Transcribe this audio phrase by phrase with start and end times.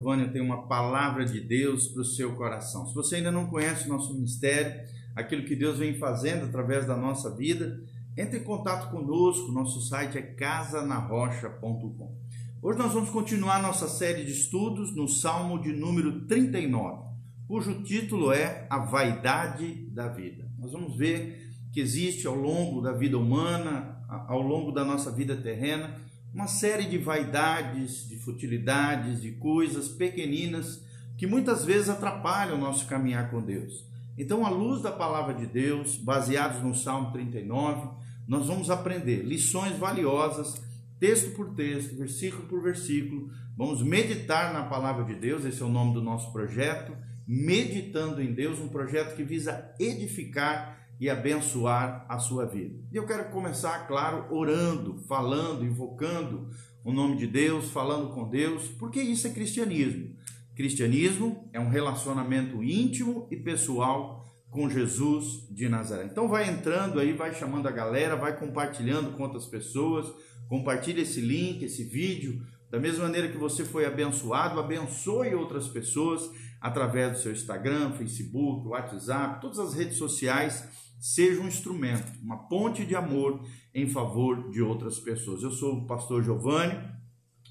[0.00, 2.86] Vânia tem uma palavra de Deus para o seu coração.
[2.86, 4.80] Se você ainda não conhece o nosso ministério,
[5.16, 7.82] aquilo que Deus vem fazendo através da nossa vida,
[8.16, 9.50] entre em contato conosco.
[9.50, 12.14] Nosso site é casanarrocha.com.
[12.62, 17.02] Hoje nós vamos continuar nossa série de estudos no Salmo de número 39,
[17.48, 20.48] cujo título é A Vaidade da Vida.
[20.60, 25.36] Nós vamos ver que existe ao longo da vida humana, ao longo da nossa vida
[25.36, 25.96] terrena,
[26.32, 30.84] uma série de vaidades, de futilidades, de coisas pequeninas
[31.16, 33.84] que muitas vezes atrapalham o nosso caminhar com Deus.
[34.16, 37.88] Então, à luz da palavra de Deus, baseados no Salmo 39,
[38.26, 40.62] nós vamos aprender lições valiosas,
[41.00, 43.30] texto por texto, versículo por versículo.
[43.56, 46.92] Vamos meditar na palavra de Deus, esse é o nome do nosso projeto,
[47.30, 52.74] Meditando em Deus, um projeto que visa edificar e abençoar a sua vida.
[52.92, 56.48] E eu quero começar, claro, orando, falando, invocando
[56.84, 60.16] o nome de Deus, falando com Deus, porque isso é cristianismo.
[60.56, 66.04] Cristianismo é um relacionamento íntimo e pessoal com Jesus de Nazaré.
[66.04, 70.10] Então vai entrando aí, vai chamando a galera, vai compartilhando com outras pessoas,
[70.48, 76.28] compartilha esse link, esse vídeo, da mesma maneira que você foi abençoado, abençoe outras pessoas
[76.60, 82.84] através do seu Instagram, Facebook, WhatsApp, todas as redes sociais seja um instrumento, uma ponte
[82.84, 83.42] de amor
[83.74, 85.42] em favor de outras pessoas.
[85.42, 86.78] Eu sou o pastor Giovanni,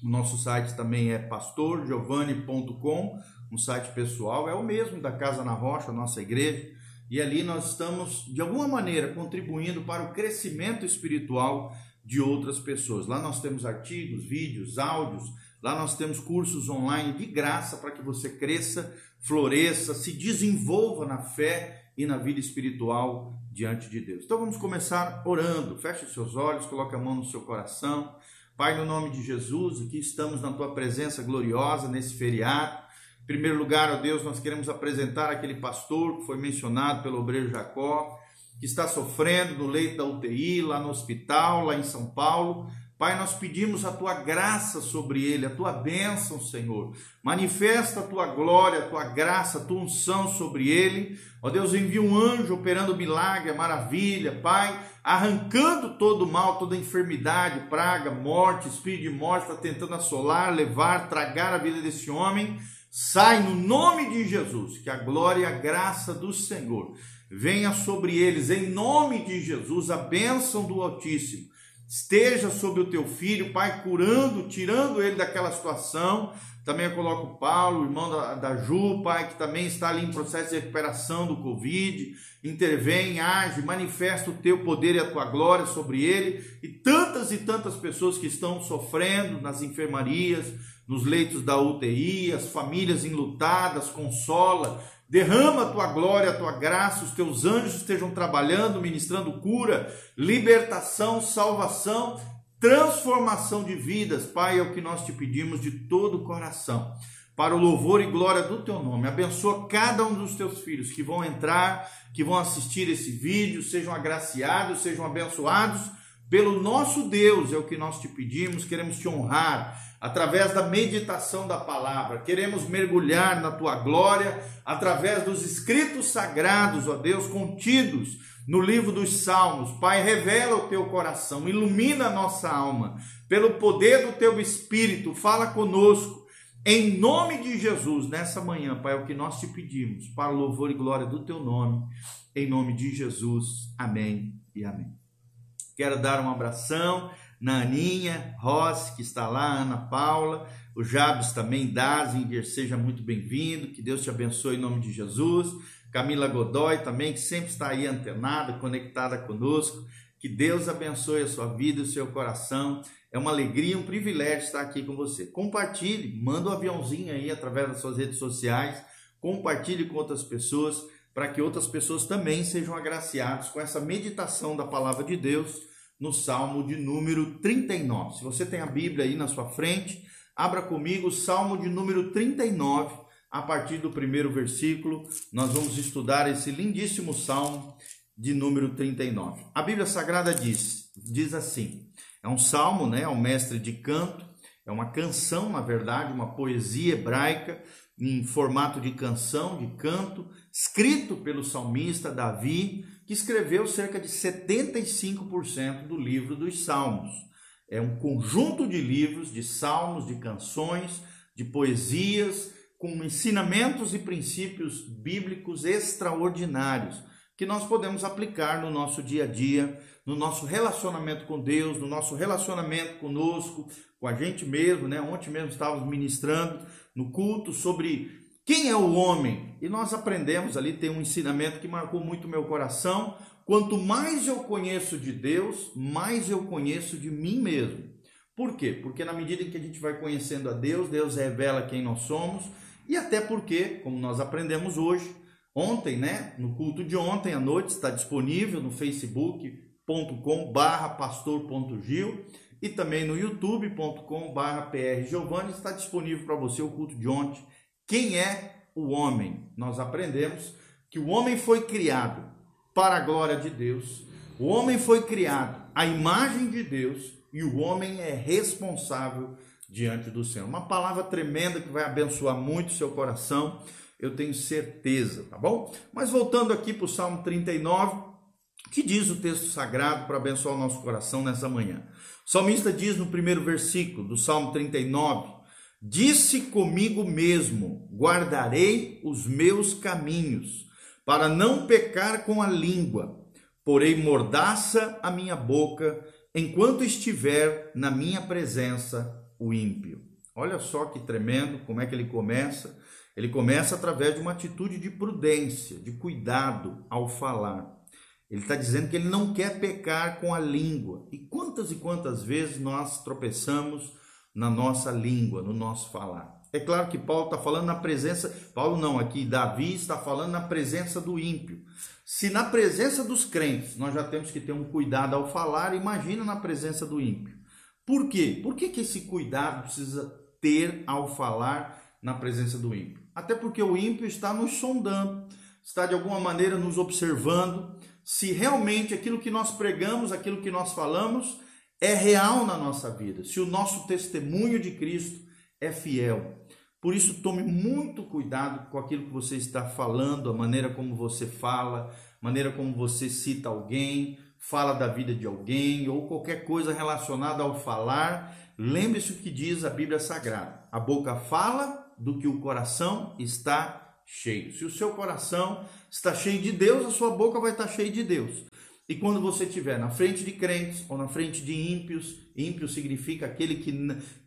[0.02, 3.18] o nosso site também é pastorgiovanni.com,
[3.50, 6.70] um site pessoal, é o mesmo da Casa na Rocha, nossa igreja,
[7.10, 13.06] e ali nós estamos de alguma maneira contribuindo para o crescimento espiritual de outras pessoas.
[13.06, 15.24] Lá nós temos artigos, vídeos, áudios,
[15.62, 21.18] lá nós temos cursos online de graça para que você cresça, floresça, se desenvolva na
[21.18, 24.24] fé e na vida espiritual diante de Deus.
[24.24, 25.76] Então vamos começar orando.
[25.78, 28.14] Feche os seus olhos, coloque a mão no seu coração.
[28.56, 32.78] Pai, no nome de Jesus, aqui estamos na tua presença gloriosa nesse feriado.
[33.24, 37.50] Em primeiro lugar, ó Deus, nós queremos apresentar aquele pastor que foi mencionado pelo obreiro
[37.50, 38.16] Jacó,
[38.60, 42.70] que está sofrendo no leito da UTI, lá no hospital, lá em São Paulo.
[42.98, 46.96] Pai, nós pedimos a tua graça sobre ele, a tua bênção, Senhor.
[47.22, 51.16] Manifesta a tua glória, a tua graça, a tua unção sobre ele.
[51.40, 57.68] Ó Deus, envia um anjo operando milagre, maravilha, Pai, arrancando todo o mal, toda enfermidade,
[57.68, 62.58] praga, morte, espírito de morte, está tentando assolar, levar, tragar a vida desse homem.
[62.90, 66.96] Sai no nome de Jesus, que a glória e a graça do Senhor
[67.30, 71.47] venha sobre eles, em nome de Jesus, a bênção do Altíssimo
[71.88, 76.34] esteja sobre o teu filho, Pai, curando, tirando ele daquela situação.
[76.62, 80.12] Também eu coloco o Paulo, irmão da, da Ju, Pai, que também está ali em
[80.12, 82.14] processo de recuperação do Covid.
[82.44, 86.44] Intervém, age, manifesta o teu poder e a tua glória sobre ele.
[86.62, 90.52] E tantas e tantas pessoas que estão sofrendo nas enfermarias,
[90.86, 97.04] nos leitos da UTI, as famílias enlutadas, consola, Derrama a tua glória, a tua graça,
[97.04, 102.20] os teus anjos estejam trabalhando, ministrando cura, libertação, salvação,
[102.60, 104.26] transformação de vidas.
[104.26, 106.92] Pai, é o que nós te pedimos de todo o coração.
[107.34, 109.08] Para o louvor e glória do teu nome.
[109.08, 113.94] Abençoa cada um dos teus filhos que vão entrar, que vão assistir esse vídeo, sejam
[113.94, 115.98] agraciados, sejam abençoados
[116.28, 121.48] pelo nosso Deus, é o que nós te pedimos, queremos te honrar através da meditação
[121.48, 128.16] da palavra, queremos mergulhar na tua glória através dos escritos sagrados, ó Deus, contidos
[128.46, 129.78] no livro dos Salmos.
[129.80, 132.96] Pai, revela o teu coração, ilumina a nossa alma,
[133.28, 136.26] pelo poder do teu espírito, fala conosco.
[136.64, 140.36] Em nome de Jesus, nessa manhã, Pai, é o que nós te pedimos, para o
[140.36, 141.84] louvor e glória do teu nome,
[142.34, 143.74] em nome de Jesus.
[143.78, 144.92] Amém e amém.
[145.76, 147.10] Quero dar um abração
[147.40, 153.68] na Aninha Rossi, que está lá, Ana Paula, o Jabes também, Dazinger, seja muito bem-vindo,
[153.68, 155.54] que Deus te abençoe em nome de Jesus.
[155.90, 159.86] Camila Godoy também, que sempre está aí antenada, conectada conosco.
[160.18, 162.82] Que Deus abençoe a sua vida e o seu coração.
[163.10, 165.26] É uma alegria, um privilégio estar aqui com você.
[165.26, 168.82] Compartilhe, manda um aviãozinho aí através das suas redes sociais,
[169.20, 170.84] compartilhe com outras pessoas,
[171.14, 175.67] para que outras pessoas também sejam agraciadas com essa meditação da palavra de Deus
[175.98, 178.18] no Salmo de número 39.
[178.18, 180.06] Se você tem a Bíblia aí na sua frente,
[180.36, 182.94] abra comigo o Salmo de número 39,
[183.30, 187.76] a partir do primeiro versículo, nós vamos estudar esse lindíssimo Salmo
[188.16, 189.44] de número 39.
[189.54, 191.88] A Bíblia Sagrada diz, diz assim:
[192.22, 193.02] é um salmo, né?
[193.02, 194.26] É um mestre de canto,
[194.66, 197.62] é uma canção, na verdade, uma poesia hebraica
[197.98, 205.86] em formato de canção, de canto, escrito pelo salmista Davi, que escreveu cerca de 75%
[205.86, 207.10] do livro dos Salmos.
[207.66, 211.02] É um conjunto de livros, de salmos, de canções,
[211.34, 217.02] de poesias, com ensinamentos e princípios bíblicos extraordinários
[217.34, 221.86] que nós podemos aplicar no nosso dia a dia, no nosso relacionamento com Deus, no
[221.86, 225.00] nosso relacionamento conosco, com a gente mesmo, né?
[225.00, 229.54] Ontem mesmo estávamos ministrando no culto sobre quem é o homem?
[229.60, 233.14] E nós aprendemos ali, tem um ensinamento que marcou muito meu coração.
[233.44, 237.84] Quanto mais eu conheço de Deus, mais eu conheço de mim mesmo.
[238.34, 238.72] Por quê?
[238.72, 242.00] Porque na medida em que a gente vai conhecendo a Deus, Deus revela quem nós
[242.04, 242.42] somos,
[242.88, 245.14] e até porque, como nós aprendemos hoje,
[245.54, 252.24] ontem, né, no culto de ontem à noite, está disponível no facebook.com barra pastor.gil
[252.62, 257.46] e também no youtube.com barra prgiovanni está disponível para você o culto de ontem.
[257.88, 259.50] Quem é o homem?
[259.56, 260.54] Nós aprendemos
[260.88, 262.22] que o homem foi criado
[262.72, 264.06] para a glória de Deus,
[264.38, 269.36] o homem foi criado à imagem de Deus e o homem é responsável
[269.68, 270.46] diante do Senhor.
[270.46, 273.60] Uma palavra tremenda que vai abençoar muito o seu coração
[273.98, 275.74] eu tenho certeza, tá bom?
[275.92, 278.00] Mas voltando aqui para o Salmo 39,
[278.70, 281.82] que diz o texto sagrado para abençoar o nosso coração nessa manhã.
[282.24, 285.37] O salmista diz no primeiro versículo do Salmo 39:
[285.80, 290.66] Disse comigo mesmo: guardarei os meus caminhos,
[291.04, 293.18] para não pecar com a língua,
[293.64, 296.04] porém mordaça a minha boca,
[296.34, 300.02] enquanto estiver na minha presença o ímpio.
[300.34, 302.78] Olha só que tremendo, como é que ele começa
[303.18, 307.68] ele começa através de uma atitude de prudência, de cuidado ao falar.
[308.30, 311.04] Ele está dizendo que ele não quer pecar com a língua.
[311.10, 313.92] E quantas e quantas vezes nós tropeçamos
[314.38, 316.40] na nossa língua, no nosso falar?
[316.52, 320.40] É claro que Paulo está falando na presença, Paulo não, aqui Davi está falando na
[320.40, 321.60] presença do ímpio.
[322.06, 326.24] Se na presença dos crentes nós já temos que ter um cuidado ao falar, imagina
[326.24, 327.36] na presença do ímpio.
[327.84, 328.38] Por quê?
[328.40, 330.08] Por que, que esse cuidado precisa
[330.40, 333.02] ter ao falar na presença do ímpio?
[333.12, 335.26] Até porque o ímpio está nos sondando,
[335.64, 340.72] está de alguma maneira nos observando se realmente aquilo que nós pregamos, aquilo que nós
[340.74, 341.40] falamos
[341.80, 345.26] é real na nossa vida, se o nosso testemunho de Cristo
[345.60, 346.36] é fiel.
[346.80, 351.26] Por isso, tome muito cuidado com aquilo que você está falando, a maneira como você
[351.26, 356.72] fala, a maneira como você cita alguém, fala da vida de alguém ou qualquer coisa
[356.72, 358.36] relacionada ao falar.
[358.56, 363.96] Lembre-se o que diz a Bíblia Sagrada: a boca fala do que o coração está
[364.06, 364.52] cheio.
[364.52, 368.04] Se o seu coração está cheio de Deus, a sua boca vai estar cheia de
[368.04, 368.46] Deus.
[368.88, 373.26] E quando você estiver na frente de crentes ou na frente de ímpios, ímpio significa
[373.26, 373.72] aquele que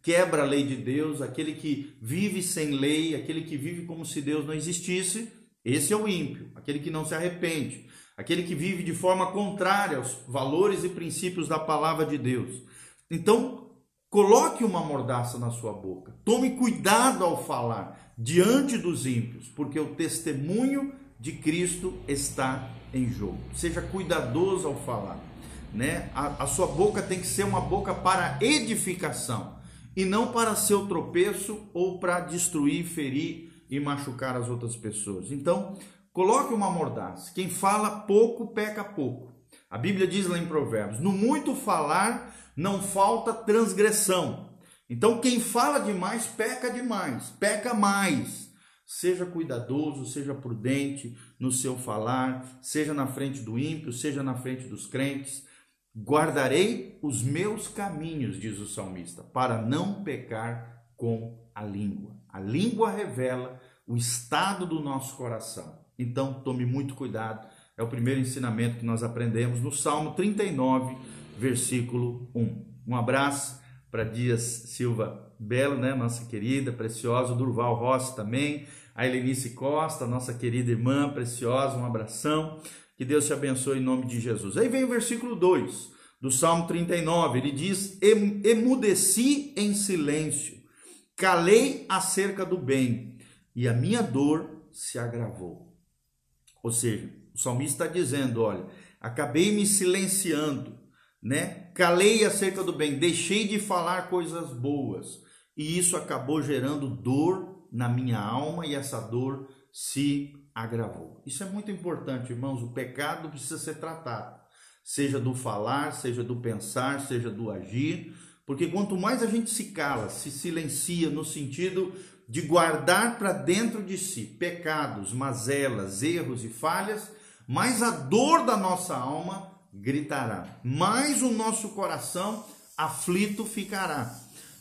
[0.03, 4.21] quebra a lei de Deus, aquele que vive sem lei, aquele que vive como se
[4.21, 5.31] Deus não existisse,
[5.65, 9.97] esse é o ímpio, aquele que não se arrepende, aquele que vive de forma contrária
[9.97, 12.61] aos valores e princípios da palavra de Deus.
[13.09, 13.61] Então,
[14.11, 16.13] Coloque uma mordaça na sua boca.
[16.25, 23.39] Tome cuidado ao falar diante dos ímpios, porque o testemunho de Cristo está em jogo.
[23.55, 25.19] Seja cuidadoso ao falar,
[25.73, 26.09] né?
[26.13, 29.55] A, a sua boca tem que ser uma boca para edificação
[29.95, 35.31] e não para seu tropeço ou para destruir, ferir e machucar as outras pessoas.
[35.31, 35.77] Então,
[36.13, 37.31] coloque uma mordaça.
[37.33, 39.31] Quem fala pouco peca pouco.
[39.69, 44.49] A Bíblia diz lá em Provérbios: no muito falar não falta transgressão.
[44.89, 48.40] Então, quem fala demais, peca demais, peca mais.
[48.93, 54.67] Seja cuidadoso, seja prudente no seu falar, seja na frente do ímpio, seja na frente
[54.67, 55.47] dos crentes.
[55.97, 62.17] Guardarei os meus caminhos, diz o salmista, para não pecar com a língua.
[62.27, 65.79] A língua revela o estado do nosso coração.
[65.97, 67.47] Então, tome muito cuidado.
[67.77, 70.97] É o primeiro ensinamento que nós aprendemos no Salmo 39,
[71.39, 72.65] versículo 1.
[72.85, 79.51] Um abraço para Dias Silva Belo, né, nossa querida, preciosa, Durval Rossi também, a Helenice
[79.51, 82.61] Costa, nossa querida irmã preciosa, um abração.
[82.97, 84.57] Que Deus te abençoe em nome de Jesus.
[84.57, 90.55] Aí vem o versículo 2 do Salmo 39, ele diz: Emudeci em silêncio,
[91.15, 93.17] calei acerca do bem,
[93.55, 95.75] e a minha dor se agravou.
[96.63, 98.67] Ou seja, o salmista está dizendo: olha,
[98.99, 100.79] acabei me silenciando,
[101.21, 101.71] né?
[101.73, 105.19] Calei acerca do bem, deixei de falar coisas boas,
[105.57, 111.23] e isso acabou gerando dor na minha alma e essa dor se agravou.
[111.25, 112.61] Isso é muito importante, irmãos.
[112.61, 114.39] O pecado precisa ser tratado,
[114.83, 118.13] seja do falar, seja do pensar, seja do agir,
[118.45, 121.93] porque quanto mais a gente se cala, se silencia no sentido
[122.27, 127.09] de guardar para dentro de si pecados, mazelas, erros e falhas,
[127.47, 132.45] mais a dor da nossa alma gritará, mais o nosso coração
[132.77, 134.13] aflito ficará.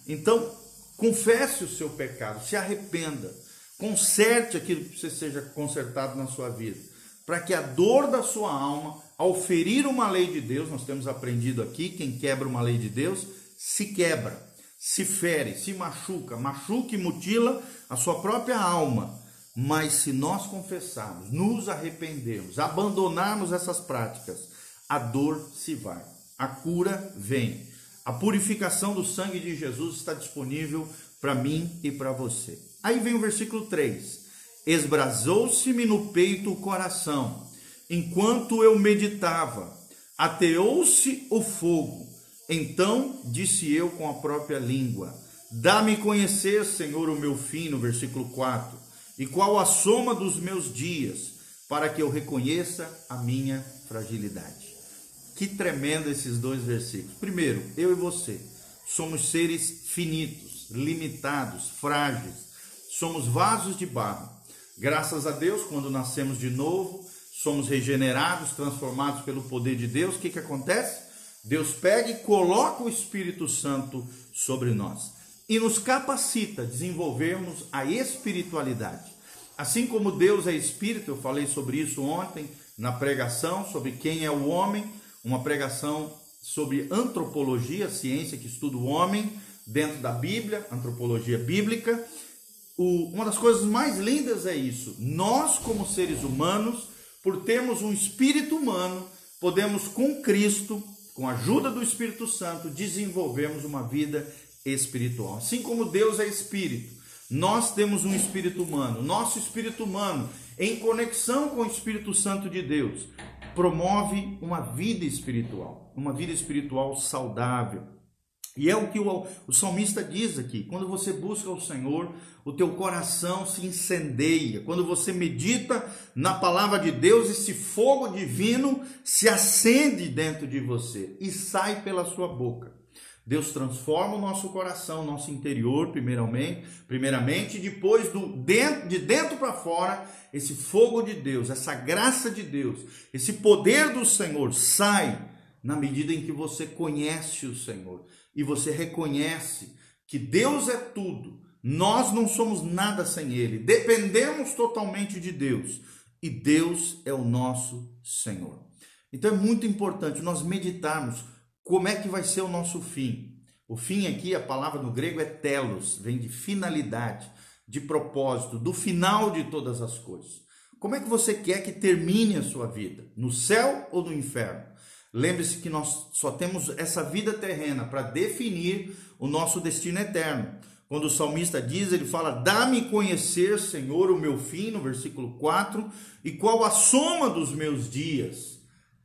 [0.06, 0.59] Então,
[1.00, 3.34] Confesse o seu pecado, se arrependa,
[3.78, 6.78] conserte aquilo que precisa seja consertado na sua vida,
[7.24, 11.08] para que a dor da sua alma, ao ferir uma lei de Deus, nós temos
[11.08, 13.26] aprendido aqui, quem quebra uma lei de Deus,
[13.56, 14.38] se quebra,
[14.78, 19.18] se fere, se machuca, machuca e mutila a sua própria alma.
[19.56, 24.50] Mas se nós confessarmos, nos arrependermos, abandonarmos essas práticas,
[24.86, 26.04] a dor se vai,
[26.36, 27.69] a cura vem.
[28.10, 30.88] A purificação do sangue de Jesus está disponível
[31.20, 32.58] para mim e para você.
[32.82, 34.22] Aí vem o versículo 3:
[34.66, 37.46] Esbrazou-se-me no peito o coração,
[37.88, 39.78] enquanto eu meditava,
[40.18, 42.08] ateou-se o fogo.
[42.48, 45.16] Então disse eu com a própria língua:
[45.48, 48.76] Dá-me conhecer, Senhor, o meu fim, no versículo 4,
[49.20, 51.34] e qual a soma dos meus dias,
[51.68, 54.59] para que eu reconheça a minha fragilidade.
[55.40, 57.16] Que tremendo esses dois versículos.
[57.18, 58.38] Primeiro, eu e você
[58.86, 62.34] somos seres finitos, limitados, frágeis.
[62.90, 64.28] Somos vasos de barro.
[64.76, 70.16] Graças a Deus, quando nascemos de novo, somos regenerados, transformados pelo poder de Deus.
[70.16, 71.04] O que, que acontece?
[71.42, 75.10] Deus pega e coloca o Espírito Santo sobre nós
[75.48, 79.10] e nos capacita a desenvolvermos a espiritualidade.
[79.56, 84.30] Assim como Deus é espírito, eu falei sobre isso ontem na pregação, sobre quem é
[84.30, 86.12] o homem uma pregação
[86.42, 89.30] sobre antropologia, ciência que estuda o homem,
[89.66, 92.02] dentro da Bíblia, antropologia bíblica.
[92.76, 94.96] O, uma das coisas mais lindas é isso.
[94.98, 96.88] Nós, como seres humanos,
[97.22, 99.06] por termos um espírito humano,
[99.38, 100.82] podemos com Cristo,
[101.14, 104.26] com a ajuda do Espírito Santo, desenvolvermos uma vida
[104.64, 105.36] espiritual.
[105.36, 107.00] Assim como Deus é espírito,
[107.30, 109.02] nós temos um espírito humano.
[109.02, 113.06] Nosso espírito humano, em conexão com o Espírito Santo de Deus,
[113.60, 117.82] promove uma vida espiritual, uma vida espiritual saudável.
[118.56, 122.10] E é o que o, o salmista diz aqui: quando você busca o Senhor,
[122.42, 124.62] o teu coração se incendeia.
[124.62, 131.14] Quando você medita na palavra de Deus, esse fogo divino se acende dentro de você
[131.20, 132.79] e sai pela sua boca.
[133.30, 139.36] Deus transforma o nosso coração, nosso interior, primeiramente, primeiramente, e depois do dentro, de dentro
[139.36, 142.80] para fora, esse fogo de Deus, essa graça de Deus,
[143.14, 145.30] esse poder do Senhor sai
[145.62, 149.76] na medida em que você conhece o Senhor e você reconhece
[150.08, 151.40] que Deus é tudo.
[151.62, 153.60] Nós não somos nada sem ele.
[153.60, 155.80] Dependemos totalmente de Deus
[156.20, 158.58] e Deus é o nosso Senhor.
[159.12, 161.24] Então é muito importante nós meditarmos
[161.64, 163.36] como é que vai ser o nosso fim?
[163.68, 167.30] O fim aqui, a palavra no grego é telos, vem de finalidade,
[167.68, 170.42] de propósito, do final de todas as coisas.
[170.80, 173.06] Como é que você quer que termine a sua vida?
[173.16, 174.64] No céu ou no inferno?
[175.12, 180.58] Lembre-se que nós só temos essa vida terrena para definir o nosso destino eterno.
[180.88, 185.88] Quando o salmista diz, ele fala: Dá-me conhecer, Senhor, o meu fim, no versículo 4,
[186.24, 188.59] e qual a soma dos meus dias.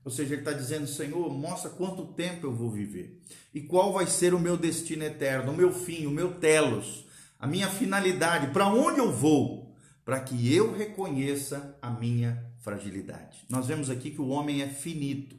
[0.05, 3.19] Ou seja, ele está dizendo, Senhor, mostra quanto tempo eu vou viver
[3.51, 7.07] e qual vai ser o meu destino eterno, o meu fim, o meu telos,
[7.39, 13.45] a minha finalidade, para onde eu vou, para que eu reconheça a minha fragilidade.
[13.49, 15.35] Nós vemos aqui que o homem é finito,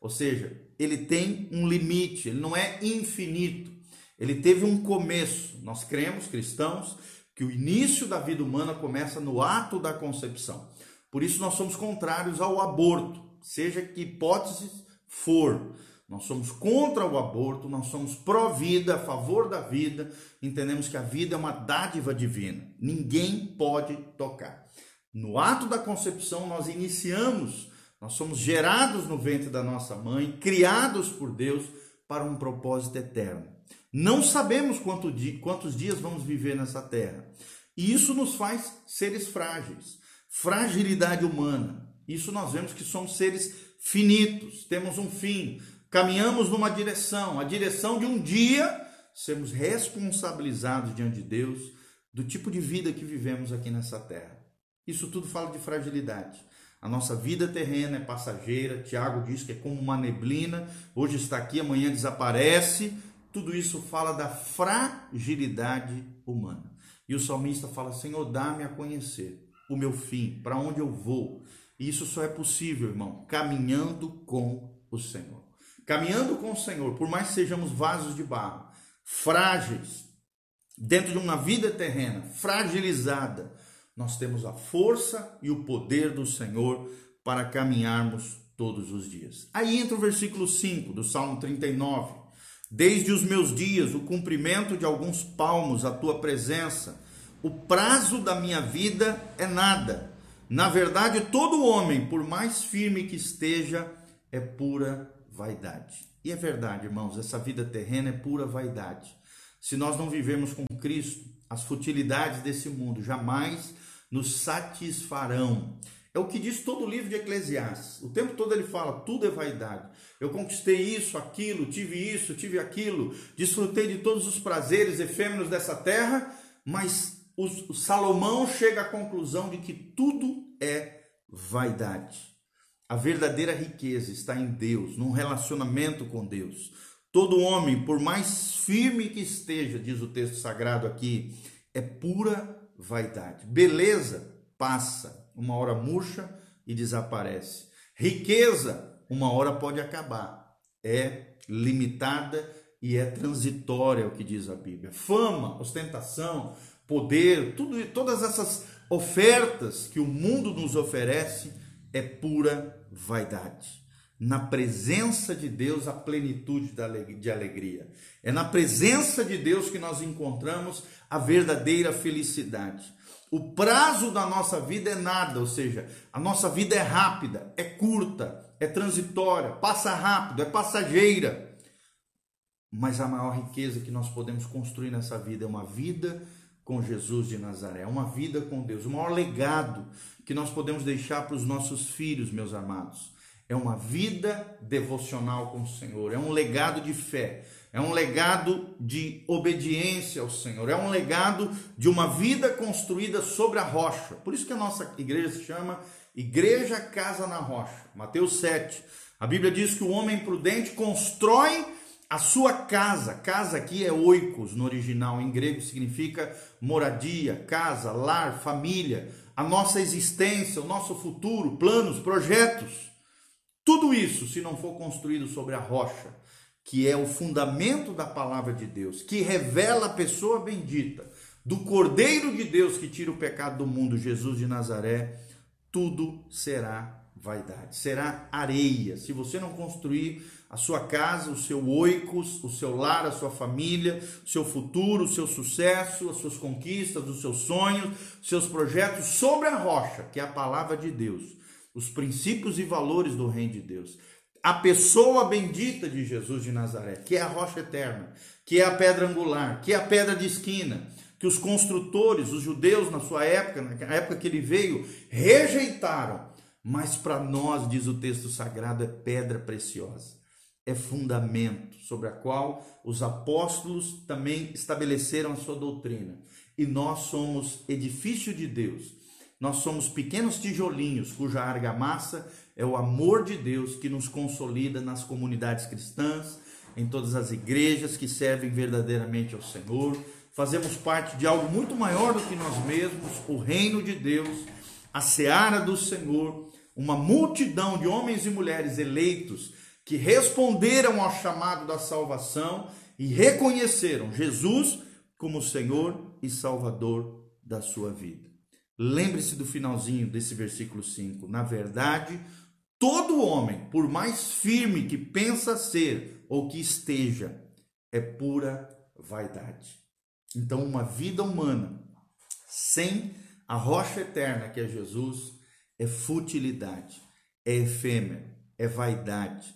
[0.00, 3.72] ou seja, ele tem um limite, ele não é infinito,
[4.16, 5.58] ele teve um começo.
[5.62, 6.96] Nós cremos, cristãos,
[7.34, 10.70] que o início da vida humana começa no ato da concepção.
[11.10, 14.70] Por isso nós somos contrários ao aborto seja que hipótese
[15.06, 15.76] for.
[16.08, 20.10] Nós somos contra o aborto, nós somos pró-vida, a favor da vida,
[20.42, 24.66] entendemos que a vida é uma dádiva divina, ninguém pode tocar.
[25.12, 27.70] No ato da concepção, nós iniciamos,
[28.00, 31.64] nós somos gerados no ventre da nossa mãe, criados por Deus
[32.08, 33.48] para um propósito eterno.
[33.92, 37.30] Não sabemos quanto quantos dias vamos viver nessa terra,
[37.76, 39.98] e isso nos faz seres frágeis,
[40.28, 41.93] fragilidade humana.
[42.06, 47.98] Isso nós vemos que somos seres finitos, temos um fim, caminhamos numa direção, a direção
[47.98, 48.82] de um dia
[49.14, 51.72] sermos responsabilizados diante de Deus
[52.12, 54.38] do tipo de vida que vivemos aqui nessa terra.
[54.86, 56.38] Isso tudo fala de fragilidade.
[56.80, 61.38] A nossa vida terrena é passageira, Tiago diz que é como uma neblina, hoje está
[61.38, 62.92] aqui, amanhã desaparece.
[63.32, 66.70] Tudo isso fala da fragilidade humana.
[67.08, 71.42] E o salmista fala: Senhor, dá-me a conhecer o meu fim, para onde eu vou.
[71.88, 75.44] Isso só é possível, irmão, caminhando com o Senhor.
[75.84, 78.66] Caminhando com o Senhor, por mais que sejamos vasos de barro,
[79.04, 80.08] frágeis,
[80.78, 83.54] dentro de uma vida terrena, fragilizada,
[83.96, 86.90] nós temos a força e o poder do Senhor
[87.22, 89.48] para caminharmos todos os dias.
[89.52, 92.14] Aí entra o versículo 5 do Salmo 39.
[92.70, 97.00] Desde os meus dias, o cumprimento de alguns palmos à tua presença,
[97.42, 100.13] o prazo da minha vida é nada.
[100.54, 103.92] Na verdade, todo homem, por mais firme que esteja,
[104.30, 106.06] é pura vaidade.
[106.24, 109.16] E é verdade, irmãos, essa vida terrena é pura vaidade.
[109.60, 113.74] Se nós não vivemos com Cristo, as futilidades desse mundo jamais
[114.08, 115.76] nos satisfarão.
[116.14, 118.00] É o que diz todo o livro de Eclesiastes.
[118.00, 119.88] O tempo todo ele fala: tudo é vaidade.
[120.20, 125.74] Eu conquistei isso, aquilo, tive isso, tive aquilo, desfrutei de todos os prazeres efêmeros dessa
[125.74, 126.32] terra,
[126.64, 132.34] mas o Salomão chega à conclusão de que tudo é vaidade.
[132.88, 136.72] A verdadeira riqueza está em Deus, num relacionamento com Deus.
[137.10, 141.34] Todo homem, por mais firme que esteja, diz o texto sagrado aqui,
[141.72, 143.46] é pura vaidade.
[143.46, 146.32] Beleza passa, uma hora murcha
[146.66, 147.68] e desaparece.
[147.94, 150.56] Riqueza, uma hora pode acabar.
[150.82, 152.50] É limitada
[152.80, 154.92] e é transitória, é o que diz a Bíblia.
[154.92, 161.52] Fama, ostentação, poder, tudo, todas essas ofertas que o mundo nos oferece
[161.92, 163.82] é pura vaidade.
[164.18, 166.72] Na presença de Deus, a plenitude
[167.20, 167.88] de alegria.
[168.22, 172.92] É na presença de Deus que nós encontramos a verdadeira felicidade.
[173.30, 177.64] O prazo da nossa vida é nada, ou seja, a nossa vida é rápida, é
[177.64, 181.58] curta, é transitória, passa rápido, é passageira.
[182.70, 186.22] Mas a maior riqueza que nós podemos construir nessa vida é uma vida
[186.64, 188.86] com Jesus de Nazaré, uma vida com Deus.
[188.86, 189.84] O maior legado
[190.24, 193.12] que nós podemos deixar para os nossos filhos, meus amados,
[193.48, 198.74] é uma vida devocional com o Senhor, é um legado de fé, é um legado
[198.80, 204.14] de obediência ao Senhor, é um legado de uma vida construída sobre a rocha.
[204.14, 205.80] Por isso que a nossa igreja se chama
[206.16, 207.84] Igreja Casa na Rocha.
[207.94, 208.82] Mateus 7.
[209.20, 211.66] A Bíblia diz que o homem prudente constrói
[212.08, 218.40] a sua casa, casa aqui é oikos no original, em grego significa moradia, casa, lar,
[218.40, 222.92] família, a nossa existência, o nosso futuro, planos, projetos.
[223.64, 226.14] Tudo isso, se não for construído sobre a rocha,
[226.62, 231.04] que é o fundamento da palavra de Deus, que revela a pessoa bendita,
[231.44, 235.20] do Cordeiro de Deus que tira o pecado do mundo, Jesus de Nazaré,
[235.70, 238.96] tudo será vaidade, será areia.
[238.96, 240.24] Se você não construir
[240.54, 245.02] a sua casa, o seu oicos, o seu lar, a sua família, o seu futuro,
[245.02, 250.20] o seu sucesso, as suas conquistas, os seus sonhos, seus projetos sobre a rocha, que
[250.20, 251.24] é a palavra de Deus,
[251.74, 253.98] os princípios e valores do reino de Deus.
[254.40, 258.12] A pessoa bendita de Jesus de Nazaré, que é a rocha eterna,
[258.46, 260.86] que é a pedra angular, que é a pedra de esquina,
[261.18, 266.28] que os construtores, os judeus na sua época, na época que ele veio, rejeitaram.
[266.62, 270.22] Mas para nós, diz o texto sagrado, é pedra preciosa,
[270.66, 276.18] é fundamento sobre a qual os apóstolos também estabeleceram a sua doutrina.
[276.56, 278.94] E nós somos edifício de Deus.
[279.38, 285.02] Nós somos pequenos tijolinhos cuja argamassa é o amor de Deus que nos consolida nas
[285.02, 286.38] comunidades cristãs,
[286.76, 289.96] em todas as igrejas que servem verdadeiramente ao Senhor.
[290.32, 294.46] Fazemos parte de algo muito maior do que nós mesmos, o reino de Deus,
[294.92, 299.52] a seara do Senhor, uma multidão de homens e mulheres eleitos
[299.84, 304.78] que responderam ao chamado da salvação e reconheceram Jesus
[305.16, 308.28] como Senhor e Salvador da sua vida.
[308.78, 311.28] Lembre-se do finalzinho desse versículo 5.
[311.28, 312.18] Na verdade,
[312.78, 317.40] todo homem, por mais firme que pensa ser ou que esteja,
[317.92, 318.68] é pura
[318.98, 319.78] vaidade.
[320.34, 321.80] Então, uma vida humana
[322.48, 323.14] sem
[323.46, 325.34] a rocha eterna que é Jesus
[325.78, 327.00] é futilidade,
[327.44, 328.24] é efêmero,
[328.58, 329.54] é vaidade.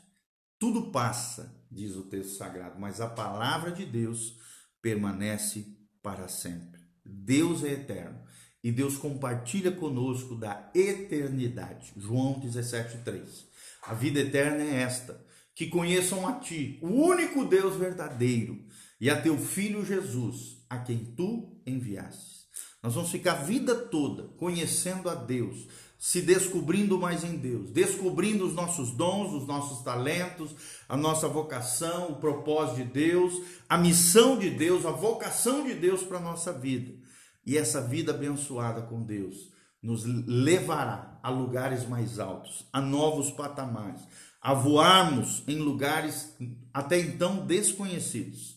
[0.59, 4.37] Tudo passa, diz o texto sagrado, mas a palavra de Deus
[4.83, 5.67] permanece
[6.03, 6.81] para sempre.
[7.05, 8.21] Deus é eterno
[8.63, 11.93] e Deus compartilha conosco da eternidade.
[11.97, 13.47] João 17:3.
[13.83, 18.65] A vida eterna é esta: que conheçam a ti, o único Deus verdadeiro,
[19.01, 22.47] e a teu filho Jesus, a quem tu enviaste.
[22.83, 25.67] Nós vamos ficar a vida toda conhecendo a Deus,
[25.99, 30.55] se descobrindo mais em Deus, descobrindo os nossos dons, os nossos talentos,
[30.89, 33.35] a nossa vocação, o propósito de Deus,
[33.69, 36.95] a missão de Deus, a vocação de Deus para a nossa vida.
[37.45, 39.51] E essa vida abençoada com Deus
[39.83, 44.01] nos levará a lugares mais altos, a novos patamares,
[44.41, 46.37] a voarmos em lugares
[46.73, 48.57] até então desconhecidos,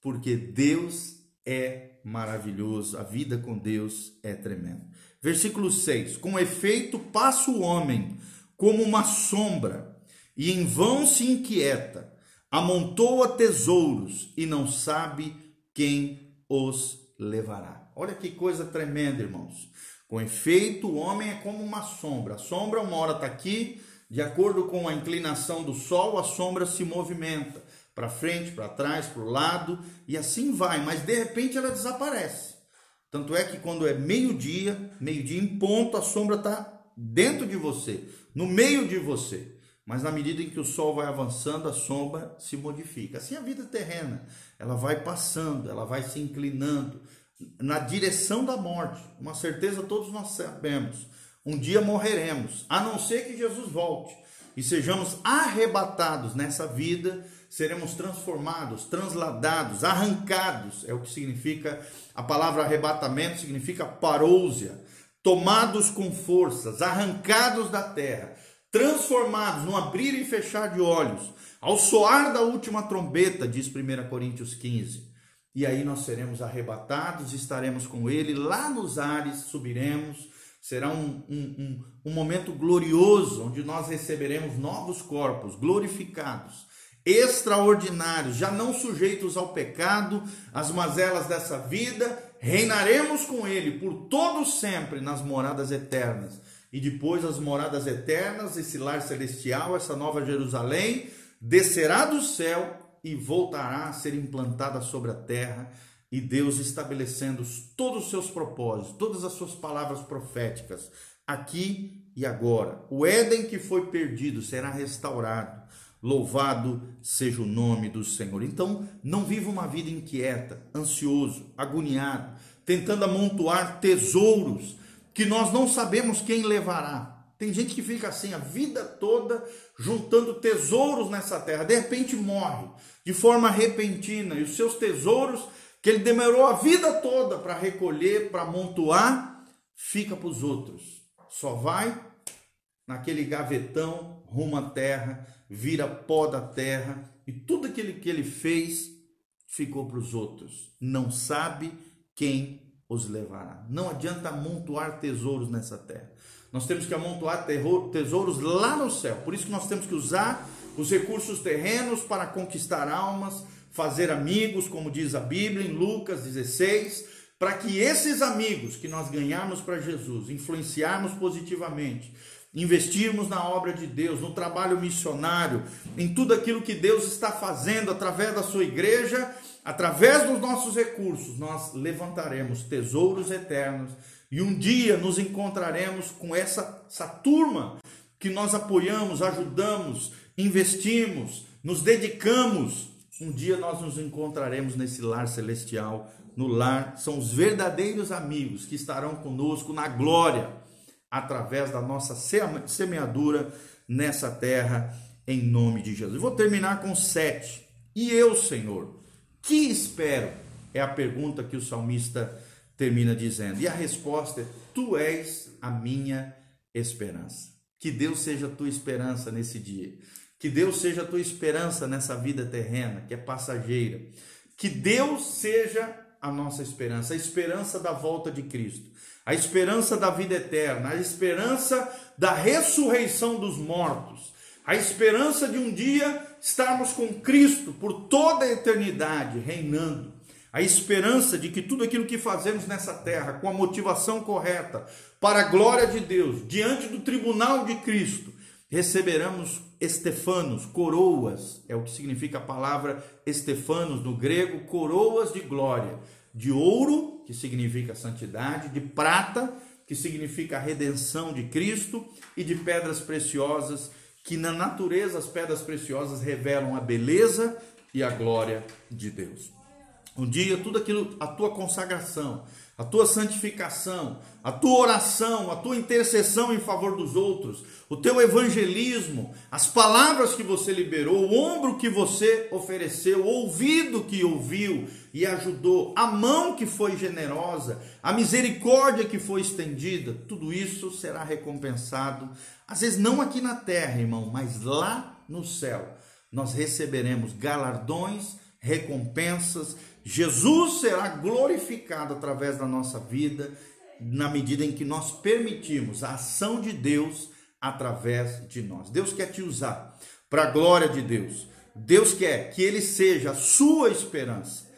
[0.00, 4.95] porque Deus é maravilhoso, a vida com Deus é tremenda.
[5.26, 8.16] Versículo 6: Com efeito, passa o homem
[8.56, 9.98] como uma sombra,
[10.36, 12.14] e em vão se inquieta.
[12.48, 15.34] amontoa tesouros e não sabe
[15.74, 17.90] quem os levará.
[17.96, 19.68] Olha que coisa tremenda, irmãos.
[20.06, 22.36] Com efeito, o homem é como uma sombra.
[22.36, 26.66] A sombra, uma hora está aqui, de acordo com a inclinação do sol, a sombra
[26.66, 27.64] se movimenta
[27.96, 32.55] para frente, para trás, para o lado, e assim vai, mas de repente ela desaparece.
[33.10, 38.04] Tanto é que quando é meio-dia, meio-dia em ponto, a sombra está dentro de você,
[38.34, 39.56] no meio de você.
[39.84, 43.18] Mas na medida em que o sol vai avançando, a sombra se modifica.
[43.18, 44.26] Assim a vida terrena,
[44.58, 47.00] ela vai passando, ela vai se inclinando
[47.60, 49.00] na direção da morte.
[49.20, 51.06] Uma certeza todos nós sabemos.
[51.44, 54.12] Um dia morreremos, a não ser que Jesus volte
[54.56, 61.86] e sejamos arrebatados nessa vida, seremos transformados, transladados, arrancados, é o que significa
[62.16, 64.82] a palavra arrebatamento, significa parousia,
[65.22, 68.34] tomados com forças, arrancados da terra,
[68.72, 74.54] transformados no abrir e fechar de olhos, ao soar da última trombeta, diz 1 Coríntios
[74.54, 75.06] 15.
[75.54, 80.28] E aí nós seremos arrebatados, estaremos com Ele lá nos ares, subiremos.
[80.60, 86.66] Será um, um, um, um momento glorioso, onde nós receberemos novos corpos glorificados,
[87.06, 94.44] extraordinários, já não sujeitos ao pecado, às mazelas dessa vida, reinaremos com Ele por todo
[94.44, 96.40] sempre nas moradas eternas
[96.72, 101.08] e depois as moradas eternas, esse lar celestial, essa nova Jerusalém,
[101.40, 105.70] descerá do céu e voltará a ser implantada sobre a terra,
[106.10, 107.44] e Deus estabelecendo
[107.76, 110.90] todos os seus propósitos, todas as suas palavras proféticas,
[111.26, 112.84] aqui e agora.
[112.90, 115.65] O Éden que foi perdido será restaurado.
[116.06, 118.40] Louvado seja o nome do Senhor.
[118.44, 124.76] Então, não viva uma vida inquieta, ansioso, agoniado, tentando amontoar tesouros
[125.12, 127.26] que nós não sabemos quem levará.
[127.36, 129.44] Tem gente que fica assim a vida toda
[129.76, 132.68] juntando tesouros nessa terra, de repente morre
[133.04, 135.40] de forma repentina e os seus tesouros
[135.82, 141.02] que ele demorou a vida toda para recolher, para amontoar, fica para os outros.
[141.28, 142.00] Só vai
[142.86, 148.90] naquele gavetão rumo à terra, vira pó da terra e tudo aquilo que ele fez
[149.46, 150.74] ficou para os outros.
[150.80, 151.72] Não sabe
[152.14, 153.66] quem os levará.
[153.68, 156.12] Não adianta amontoar tesouros nessa terra.
[156.52, 157.46] Nós temos que amontoar
[157.92, 159.16] tesouros lá no céu.
[159.24, 164.68] Por isso que nós temos que usar os recursos terrenos para conquistar almas, fazer amigos,
[164.68, 169.80] como diz a Bíblia em Lucas 16, para que esses amigos que nós ganharmos para
[169.80, 172.14] Jesus, influenciarmos positivamente,
[172.56, 175.62] investirmos na obra de Deus, no trabalho missionário,
[175.96, 179.30] em tudo aquilo que Deus está fazendo através da sua igreja,
[179.62, 183.90] através dos nossos recursos, nós levantaremos tesouros eternos
[184.32, 187.76] e um dia nos encontraremos com essa, essa turma
[188.18, 192.88] que nós apoiamos, ajudamos, investimos, nos dedicamos.
[193.20, 196.10] Um dia nós nos encontraremos nesse lar celestial.
[196.34, 200.65] No lar são os verdadeiros amigos que estarão conosco na glória
[201.10, 202.14] através da nossa
[202.66, 203.52] semeadura
[203.88, 206.20] nessa terra, em nome de Jesus.
[206.20, 207.66] vou terminar com sete.
[207.94, 209.00] E eu, Senhor,
[209.42, 210.30] que espero?
[210.74, 212.38] É a pergunta que o salmista
[212.76, 213.60] termina dizendo.
[213.60, 216.36] E a resposta é: Tu és a minha
[216.74, 217.54] esperança.
[217.78, 219.96] Que Deus seja a tua esperança nesse dia.
[220.38, 224.00] Que Deus seja a tua esperança nessa vida terrena, que é passageira.
[224.56, 228.90] Que Deus seja a nossa esperança, a esperança da volta de Cristo
[229.26, 234.32] a esperança da vida eterna, a esperança da ressurreição dos mortos,
[234.64, 240.14] a esperança de um dia estarmos com Cristo por toda a eternidade reinando,
[240.52, 244.86] a esperança de que tudo aquilo que fazemos nessa terra, com a motivação correta,
[245.20, 248.32] para a glória de Deus, diante do tribunal de Cristo,
[248.70, 255.98] receberemos estefanos, coroas, é o que significa a palavra estefanos no grego, coroas de glória,
[256.32, 259.52] de ouro que significa santidade, de prata,
[259.86, 263.90] que significa a redenção de Cristo, e de pedras preciosas,
[264.24, 267.60] que na natureza as pedras preciosas revelam a beleza
[267.92, 269.52] e a glória de Deus.
[270.16, 272.44] Um dia tudo aquilo, a tua consagração,
[272.78, 278.20] a tua santificação, a tua oração, a tua intercessão em favor dos outros, o teu
[278.20, 284.88] evangelismo, as palavras que você liberou, o ombro que você ofereceu, o ouvido que ouviu
[285.12, 291.24] e ajudou, a mão que foi generosa, a misericórdia que foi estendida, tudo isso será
[291.24, 292.28] recompensado,
[292.68, 295.96] às vezes não aqui na terra, irmão, mas lá no céu.
[296.30, 299.76] Nós receberemos galardões, recompensas,
[300.08, 303.50] Jesus será glorificado através da nossa vida,
[304.00, 307.28] na medida em que nós permitimos a ação de Deus
[307.60, 308.88] através de nós.
[308.88, 309.98] Deus quer te usar
[310.30, 311.48] para a glória de Deus.
[311.74, 314.70] Deus quer que Ele seja a sua esperança,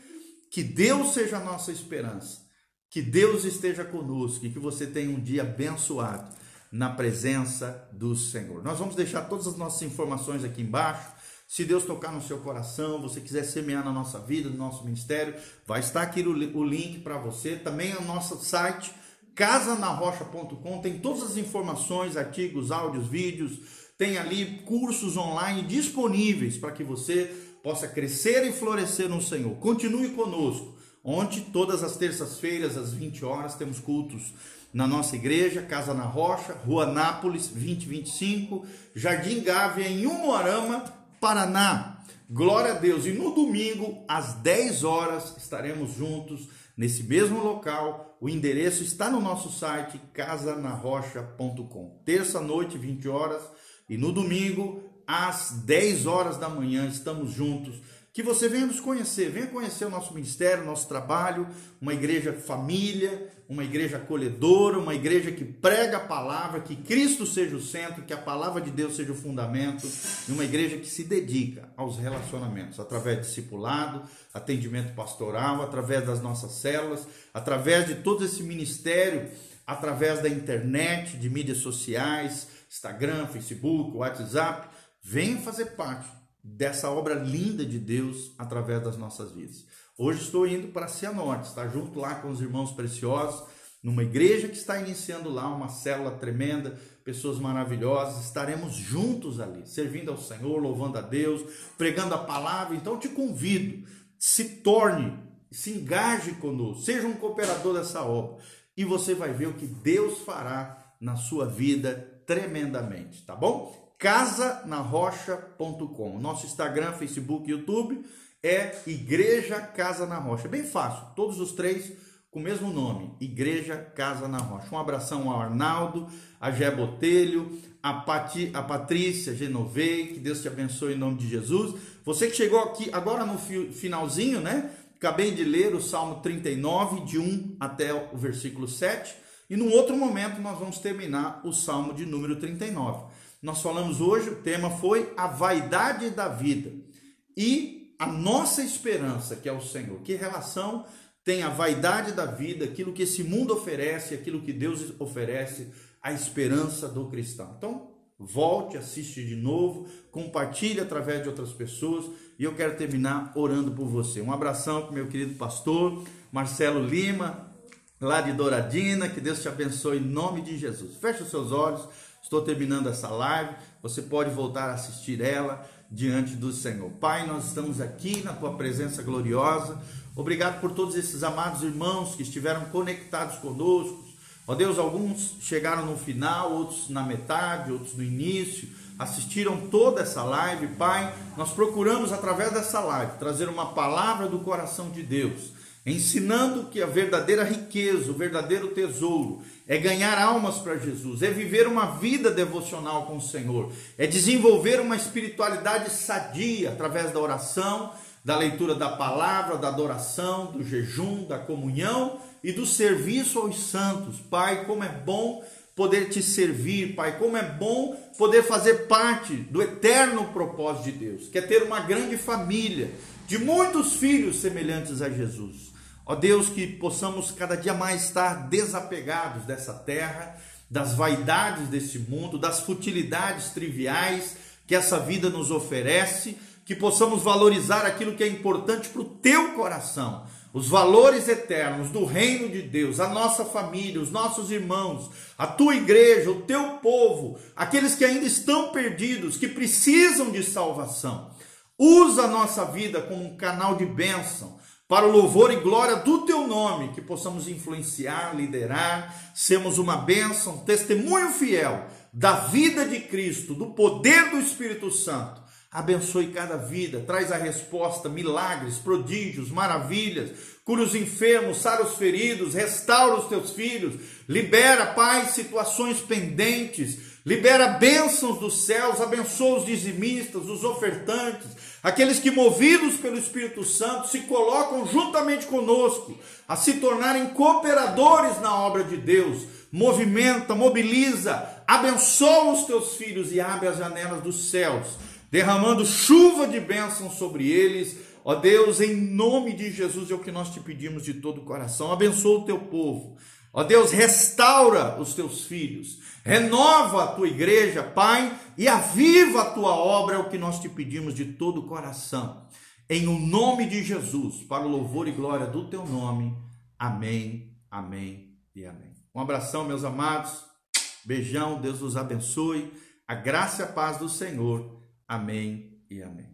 [0.51, 2.41] que Deus seja a nossa esperança,
[2.89, 6.35] que Deus esteja conosco e que você tenha um dia abençoado
[6.73, 8.65] na presença do Senhor.
[8.65, 11.18] Nós vamos deixar todas as nossas informações aqui embaixo.
[11.49, 15.35] Se Deus tocar no seu coração, você quiser semear na nossa vida, no nosso ministério,
[15.67, 17.57] vai estar aqui o link para você.
[17.57, 18.93] Também o nosso site,
[19.35, 23.61] casanarrocha.com, tem todas as informações, artigos, áudios, vídeos,
[23.97, 29.57] tem ali cursos online disponíveis para que você possa crescer e florescer no Senhor.
[29.57, 30.77] Continue conosco.
[31.03, 34.35] Ontem, todas as terças-feiras, às 20 horas, temos cultos
[34.71, 42.03] na nossa igreja, Casa na Rocha, Rua Nápoles, 2025, Jardim Gávea, em Umuarama, Paraná.
[42.31, 43.07] Glória a Deus.
[43.07, 48.17] E no domingo, às 10 horas, estaremos juntos nesse mesmo local.
[48.21, 52.03] O endereço está no nosso site casanarrocha.com.
[52.05, 53.43] Terça noite, 20 horas,
[53.89, 57.81] e no domingo, às 10 horas da manhã, estamos juntos
[58.19, 61.47] que você venha nos conhecer, venha conhecer o nosso ministério, o nosso trabalho,
[61.81, 67.55] uma igreja família, uma igreja acolhedora, uma igreja que prega a palavra, que Cristo seja
[67.55, 69.87] o centro, que a palavra de Deus seja o fundamento,
[70.29, 74.03] e uma igreja que se dedica aos relacionamentos, através de discipulado,
[74.35, 79.31] atendimento pastoral, através das nossas células, através de todo esse ministério,
[79.65, 84.71] através da internet, de mídias sociais, Instagram, Facebook, WhatsApp,
[85.05, 89.67] venha fazer parte dessa obra linda de Deus através das nossas vidas.
[89.97, 93.45] Hoje estou indo para Cianorte, está junto lá com os irmãos preciosos,
[93.83, 100.11] numa igreja que está iniciando lá uma célula tremenda, pessoas maravilhosas, estaremos juntos ali, servindo
[100.11, 101.43] ao Senhor, louvando a Deus,
[101.77, 102.77] pregando a palavra.
[102.77, 103.87] Então te convido,
[104.19, 105.19] se torne,
[105.51, 108.43] se engaje conosco, seja um cooperador dessa obra
[108.77, 113.88] e você vai ver o que Deus fará na sua vida tremendamente, tá bom?
[113.99, 116.19] casanarrocha.com.
[116.19, 118.03] Nosso Instagram, Facebook, YouTube
[118.43, 120.49] é Igreja Casa na Rocha.
[120.49, 121.93] Bem fácil, todos os três
[122.31, 124.69] com o mesmo nome, Igreja Casa na Rocha.
[124.73, 126.07] Um abração ao Arnaldo,
[126.41, 131.29] a Gé Botelho, a, Pati, a Patrícia Genovei, que Deus te abençoe em nome de
[131.29, 131.75] Jesus.
[132.05, 134.71] Você que chegou aqui agora no finalzinho, né?
[134.97, 139.15] Acabei de ler o Salmo 39, de 1 até o versículo 7.
[139.49, 143.05] E num outro momento nós vamos terminar o Salmo de número 39.
[143.41, 146.73] Nós falamos hoje, o tema foi a vaidade da vida
[147.37, 150.01] e a nossa esperança, que é o Senhor.
[150.01, 150.85] Que relação
[151.25, 155.69] tem a vaidade da vida, aquilo que esse mundo oferece, aquilo que Deus oferece,
[156.03, 157.55] a esperança do cristão.
[157.57, 162.07] Então, volte, assiste de novo, compartilhe através de outras pessoas
[162.39, 164.21] e eu quero terminar orando por você.
[164.21, 167.53] Um abração para meu querido pastor Marcelo Lima,
[168.01, 170.97] lá de Douradina, que Deus te abençoe em nome de Jesus.
[170.97, 171.89] Feche os seus olhos.
[172.23, 176.91] Estou terminando essa live, você pode voltar a assistir ela diante do Senhor.
[177.01, 179.81] Pai, nós estamos aqui na tua presença gloriosa.
[180.15, 184.07] Obrigado por todos esses amados irmãos que estiveram conectados conosco.
[184.47, 190.23] Ó Deus, alguns chegaram no final, outros na metade, outros no início, assistiram toda essa
[190.23, 190.69] live.
[190.69, 195.59] Pai, nós procuramos através dessa live trazer uma palavra do coração de Deus
[195.91, 201.69] ensinando que a verdadeira riqueza, o verdadeiro tesouro é ganhar almas para Jesus, é viver
[201.69, 207.93] uma vida devocional com o Senhor, é desenvolver uma espiritualidade sadia através da oração,
[208.25, 214.19] da leitura da palavra, da adoração, do jejum, da comunhão e do serviço aos santos.
[214.19, 215.45] Pai, como é bom
[215.77, 221.29] poder te servir, Pai, como é bom poder fazer parte do eterno propósito de Deus,
[221.29, 222.91] que é ter uma grande família
[223.27, 225.78] de muitos filhos semelhantes a Jesus.
[226.11, 230.39] Ó Deus, que possamos cada dia mais estar desapegados dessa terra,
[230.71, 234.35] das vaidades desse mundo, das futilidades triviais
[234.67, 239.53] que essa vida nos oferece, que possamos valorizar aquilo que é importante para o teu
[239.53, 245.47] coração, os valores eternos do reino de Deus, a nossa família, os nossos irmãos, a
[245.47, 251.31] tua igreja, o teu povo, aqueles que ainda estão perdidos, que precisam de salvação.
[251.79, 254.58] Usa a nossa vida como um canal de bênção
[254.89, 260.65] para o louvor e glória do teu nome, que possamos influenciar, liderar, sermos uma bênção,
[260.65, 265.47] testemunho fiel da vida de Cristo, do poder do Espírito Santo.
[265.71, 270.31] Abençoe cada vida, traz a resposta, milagres, prodígios, maravilhas,
[270.65, 273.95] cura os enfermos, sara os feridos, restaura os teus filhos,
[274.27, 281.47] libera, Pai, situações pendentes, libera bênçãos dos céus, abençoa os dizimistas, os ofertantes,
[281.83, 288.59] aqueles que, movidos pelo Espírito Santo, se colocam juntamente conosco a se tornarem cooperadores na
[288.59, 289.43] obra de Deus.
[289.71, 294.87] Movimenta, mobiliza, abençoa os teus filhos e abre as janelas dos céus
[295.31, 297.97] derramando chuva de bênção sobre eles.
[298.25, 301.45] Ó Deus, em nome de Jesus é o que nós te pedimos de todo o
[301.45, 301.93] coração.
[301.93, 303.19] Abençoa o teu povo.
[303.53, 309.71] Ó Deus, restaura os teus filhos, renova a tua igreja, Pai, e aviva a tua
[309.71, 312.47] obra, é o que nós te pedimos de todo o coração.
[312.89, 316.37] Em o nome de Jesus, para o louvor e glória do teu nome.
[316.79, 318.95] Amém, amém e amém.
[319.15, 320.45] Um abração, meus amados.
[321.05, 322.73] Beijão, Deus os abençoe.
[323.07, 324.83] A graça e a paz do Senhor.
[325.07, 326.28] Amém e amém.